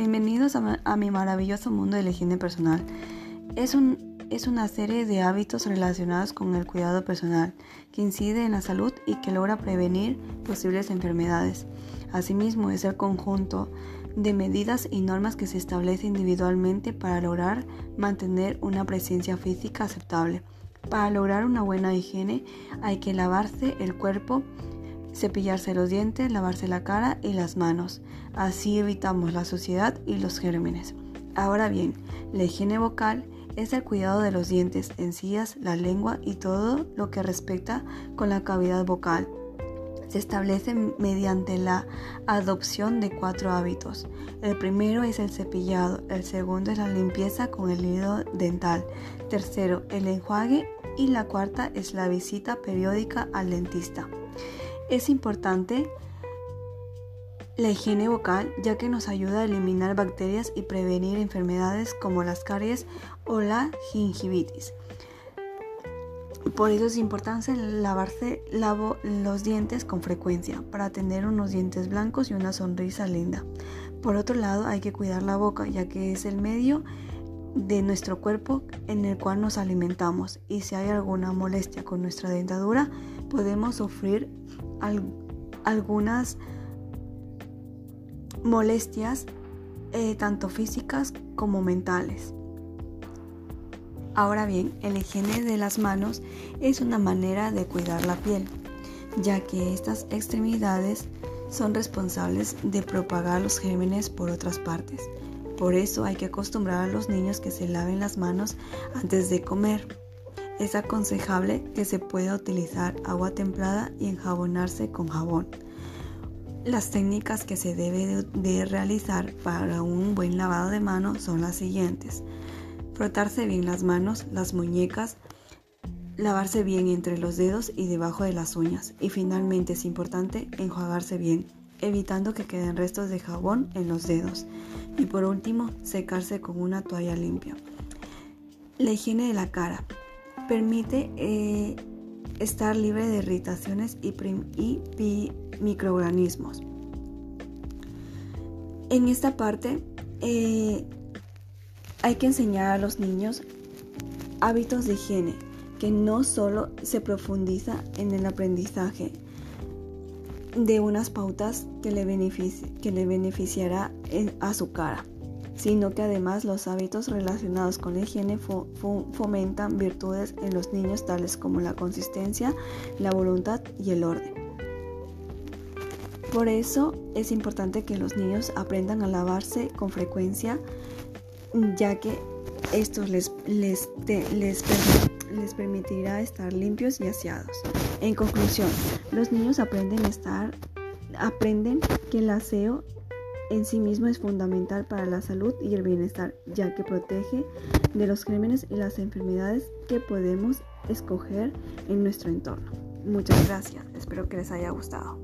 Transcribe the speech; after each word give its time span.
bienvenidos 0.00 0.56
a, 0.56 0.96
mi 0.96 1.10
maravilloso 1.10 1.70
mundo 1.70 1.98
de 1.98 2.02
la 2.02 2.08
higiene 2.08 2.38
personal. 2.38 2.82
Es, 3.54 3.74
un, 3.74 4.16
es 4.30 4.46
una 4.46 4.66
serie 4.66 5.04
de 5.04 5.20
hábitos 5.20 5.66
relacionados 5.66 6.32
con 6.32 6.54
el 6.54 6.64
cuidado 6.64 7.04
personal 7.04 7.52
que 7.92 8.00
incide 8.00 8.46
en 8.46 8.52
la 8.52 8.62
salud 8.62 8.94
y 9.04 9.16
que 9.16 9.30
logra 9.30 9.58
prevenir 9.58 10.16
posibles 10.42 10.88
enfermedades. 10.88 11.66
Asimismo, 12.14 12.70
es 12.70 12.86
el 12.86 12.96
conjunto 12.96 13.70
de 14.16 14.32
medidas 14.32 14.88
y 14.90 15.02
normas 15.02 15.36
que 15.36 15.46
se 15.46 15.58
establece 15.58 16.06
individualmente 16.06 16.94
para 16.94 17.20
lograr 17.20 17.66
mantener 17.98 18.56
una 18.62 18.86
presencia 18.86 19.36
física 19.36 19.84
aceptable. 19.84 20.42
Para 20.88 21.10
lograr 21.10 21.44
una 21.44 21.60
buena 21.60 21.92
higiene 21.92 22.46
hay 22.80 23.00
que 23.00 23.12
lavarse 23.12 23.76
el 23.80 23.94
cuerpo 23.94 24.42
cepillarse 25.14 25.74
los 25.74 25.90
dientes, 25.90 26.30
lavarse 26.30 26.68
la 26.68 26.84
cara 26.84 27.18
y 27.22 27.32
las 27.32 27.56
manos. 27.56 28.00
Así 28.34 28.78
evitamos 28.78 29.32
la 29.32 29.44
suciedad 29.44 29.98
y 30.06 30.16
los 30.18 30.38
gérmenes. 30.38 30.94
Ahora 31.34 31.68
bien, 31.68 31.94
la 32.32 32.44
higiene 32.44 32.78
vocal 32.78 33.24
es 33.56 33.72
el 33.72 33.82
cuidado 33.82 34.20
de 34.20 34.30
los 34.30 34.48
dientes, 34.48 34.92
encías, 34.96 35.56
la 35.56 35.76
lengua 35.76 36.18
y 36.22 36.36
todo 36.36 36.86
lo 36.96 37.10
que 37.10 37.22
respecta 37.22 37.84
con 38.16 38.28
la 38.28 38.44
cavidad 38.44 38.84
vocal. 38.84 39.28
Se 40.08 40.18
establece 40.18 40.74
mediante 40.74 41.56
la 41.56 41.86
adopción 42.26 43.00
de 43.00 43.10
cuatro 43.10 43.52
hábitos. 43.52 44.08
El 44.42 44.58
primero 44.58 45.04
es 45.04 45.20
el 45.20 45.30
cepillado, 45.30 46.02
el 46.08 46.24
segundo 46.24 46.72
es 46.72 46.78
la 46.78 46.88
limpieza 46.88 47.48
con 47.50 47.70
el 47.70 47.84
hilo 47.84 48.24
dental, 48.32 48.84
tercero 49.28 49.82
el 49.90 50.08
enjuague 50.08 50.68
y 50.96 51.08
la 51.08 51.24
cuarta 51.24 51.70
es 51.74 51.94
la 51.94 52.08
visita 52.08 52.56
periódica 52.56 53.28
al 53.32 53.50
dentista. 53.50 54.08
Es 54.90 55.08
importante 55.08 55.88
la 57.56 57.70
higiene 57.70 58.08
vocal 58.08 58.52
ya 58.60 58.76
que 58.76 58.88
nos 58.88 59.06
ayuda 59.06 59.40
a 59.40 59.44
eliminar 59.44 59.94
bacterias 59.94 60.52
y 60.56 60.62
prevenir 60.62 61.16
enfermedades 61.18 61.94
como 61.94 62.24
las 62.24 62.42
caries 62.42 62.86
o 63.24 63.40
la 63.40 63.70
gingivitis. 63.92 64.74
Por 66.56 66.72
eso 66.72 66.86
es 66.86 66.96
importante 66.96 67.54
lavarse 67.54 68.42
los 68.50 69.44
dientes 69.44 69.84
con 69.84 70.02
frecuencia 70.02 70.64
para 70.72 70.90
tener 70.90 71.24
unos 71.24 71.52
dientes 71.52 71.88
blancos 71.88 72.32
y 72.32 72.34
una 72.34 72.52
sonrisa 72.52 73.06
linda. 73.06 73.44
Por 74.02 74.16
otro 74.16 74.34
lado, 74.34 74.66
hay 74.66 74.80
que 74.80 74.92
cuidar 74.92 75.22
la 75.22 75.36
boca 75.36 75.68
ya 75.68 75.88
que 75.88 76.10
es 76.10 76.24
el 76.24 76.36
medio 76.36 76.82
de 77.54 77.82
nuestro 77.82 78.20
cuerpo 78.20 78.62
en 78.88 79.04
el 79.04 79.18
cual 79.18 79.40
nos 79.40 79.56
alimentamos 79.56 80.40
y 80.48 80.62
si 80.62 80.74
hay 80.74 80.88
alguna 80.88 81.32
molestia 81.32 81.84
con 81.84 82.02
nuestra 82.02 82.30
dentadura 82.30 82.90
podemos 83.30 83.76
sufrir 83.76 84.28
algunas 85.64 86.36
molestias 88.44 89.24
eh, 89.92 90.14
tanto 90.16 90.50
físicas 90.50 91.14
como 91.36 91.62
mentales. 91.62 92.34
Ahora 94.14 94.44
bien, 94.44 94.74
el 94.82 94.98
higiene 94.98 95.42
de 95.42 95.56
las 95.56 95.78
manos 95.78 96.20
es 96.60 96.80
una 96.80 96.98
manera 96.98 97.52
de 97.52 97.64
cuidar 97.64 98.04
la 98.04 98.16
piel, 98.16 98.44
ya 99.22 99.40
que 99.40 99.72
estas 99.72 100.06
extremidades 100.10 101.06
son 101.48 101.74
responsables 101.74 102.56
de 102.62 102.82
propagar 102.82 103.40
los 103.40 103.58
gérmenes 103.58 104.10
por 104.10 104.30
otras 104.30 104.58
partes. 104.58 105.00
Por 105.56 105.74
eso 105.74 106.04
hay 106.04 106.16
que 106.16 106.26
acostumbrar 106.26 106.88
a 106.88 106.92
los 106.92 107.08
niños 107.08 107.40
que 107.40 107.50
se 107.50 107.68
laven 107.68 108.00
las 108.00 108.18
manos 108.18 108.56
antes 108.94 109.30
de 109.30 109.42
comer. 109.42 109.98
Es 110.60 110.74
aconsejable 110.74 111.64
que 111.74 111.86
se 111.86 111.98
pueda 111.98 112.34
utilizar 112.34 112.94
agua 113.06 113.30
templada 113.30 113.92
y 113.98 114.08
enjabonarse 114.08 114.90
con 114.90 115.08
jabón. 115.08 115.48
Las 116.66 116.90
técnicas 116.90 117.44
que 117.44 117.56
se 117.56 117.74
debe 117.74 118.24
de 118.34 118.66
realizar 118.66 119.32
para 119.42 119.80
un 119.80 120.14
buen 120.14 120.36
lavado 120.36 120.68
de 120.68 120.78
manos 120.78 121.22
son 121.22 121.40
las 121.40 121.56
siguientes. 121.56 122.22
Frotarse 122.92 123.46
bien 123.46 123.64
las 123.64 123.82
manos, 123.84 124.26
las 124.32 124.52
muñecas, 124.52 125.16
lavarse 126.18 126.62
bien 126.62 126.88
entre 126.88 127.16
los 127.16 127.38
dedos 127.38 127.72
y 127.74 127.86
debajo 127.86 128.24
de 128.24 128.34
las 128.34 128.54
uñas. 128.54 128.92
Y 129.00 129.08
finalmente 129.08 129.72
es 129.72 129.86
importante 129.86 130.46
enjuagarse 130.58 131.16
bien, 131.16 131.46
evitando 131.80 132.34
que 132.34 132.44
queden 132.44 132.76
restos 132.76 133.08
de 133.08 133.18
jabón 133.18 133.70
en 133.72 133.88
los 133.88 134.06
dedos. 134.06 134.44
Y 134.98 135.06
por 135.06 135.24
último, 135.24 135.70
secarse 135.84 136.42
con 136.42 136.60
una 136.60 136.82
toalla 136.82 137.16
limpia. 137.16 137.56
La 138.76 138.92
higiene 138.92 139.28
de 139.28 139.34
la 139.34 139.50
cara 139.50 139.86
permite 140.50 141.12
eh, 141.16 141.76
estar 142.40 142.74
libre 142.74 143.06
de 143.06 143.18
irritaciones 143.18 143.96
y, 144.02 145.32
microorganismos. 145.60 146.60
En 148.90 149.06
esta 149.06 149.36
parte 149.36 149.78
eh, 150.20 150.84
hay 152.02 152.14
que 152.16 152.26
enseñar 152.26 152.72
a 152.72 152.78
los 152.78 152.98
niños 152.98 153.42
hábitos 154.40 154.86
de 154.86 154.94
higiene, 154.94 155.34
que 155.78 155.92
no 155.92 156.24
solo 156.24 156.70
se 156.82 157.00
profundiza 157.00 157.84
en 157.96 158.10
el 158.10 158.26
aprendizaje 158.26 159.12
de 160.56 160.80
unas 160.80 161.10
pautas 161.10 161.68
que 161.80 161.92
le, 161.92 162.04
que 162.82 162.90
le 162.90 163.06
beneficiará 163.06 163.92
a 164.40 164.52
su 164.52 164.72
cara, 164.72 165.04
sino 165.56 165.90
que 165.90 166.02
además 166.02 166.44
los 166.44 166.66
hábitos 166.66 167.08
relacionados 167.08 167.78
con 167.78 167.94
la 167.94 168.00
higiene 168.00 168.38
fomentan 168.38 169.78
virtudes 169.78 170.34
en 170.42 170.54
los 170.54 170.72
niños 170.72 171.04
tales 171.04 171.36
como 171.36 171.60
la 171.60 171.74
consistencia, 171.74 172.54
la 172.98 173.10
voluntad 173.10 173.60
y 173.78 173.90
el 173.90 174.04
orden. 174.04 174.34
Por 176.32 176.48
eso 176.48 176.94
es 177.16 177.32
importante 177.32 177.84
que 177.84 177.98
los 177.98 178.16
niños 178.16 178.52
aprendan 178.54 179.02
a 179.02 179.08
lavarse 179.08 179.68
con 179.74 179.90
frecuencia, 179.90 180.60
ya 181.76 181.98
que 181.98 182.16
esto 182.72 183.04
les, 183.04 183.32
les, 183.46 183.88
les, 184.06 184.62
les 185.32 185.54
permitirá 185.54 186.20
estar 186.20 186.52
limpios 186.52 187.00
y 187.00 187.08
aseados. 187.08 187.56
En 188.00 188.14
conclusión, 188.14 188.68
los 189.10 189.32
niños 189.32 189.58
aprenden, 189.58 190.04
estar, 190.06 190.54
aprenden 191.18 191.80
que 192.12 192.18
el 192.18 192.30
aseo 192.30 192.84
en 193.50 193.64
sí 193.64 193.80
mismo 193.80 194.06
es 194.06 194.18
fundamental 194.18 194.86
para 194.86 195.06
la 195.06 195.20
salud 195.20 195.54
y 195.60 195.74
el 195.74 195.82
bienestar, 195.82 196.34
ya 196.46 196.74
que 196.74 196.84
protege 196.84 197.44
de 197.94 198.06
los 198.06 198.24
crímenes 198.24 198.66
y 198.70 198.76
las 198.76 198.98
enfermedades 198.98 199.70
que 199.88 200.00
podemos 200.00 200.62
escoger 200.88 201.52
en 201.88 202.02
nuestro 202.02 202.30
entorno. 202.30 202.70
Muchas 203.04 203.46
gracias, 203.48 203.84
espero 203.94 204.28
que 204.28 204.38
les 204.38 204.50
haya 204.50 204.70
gustado. 204.70 205.18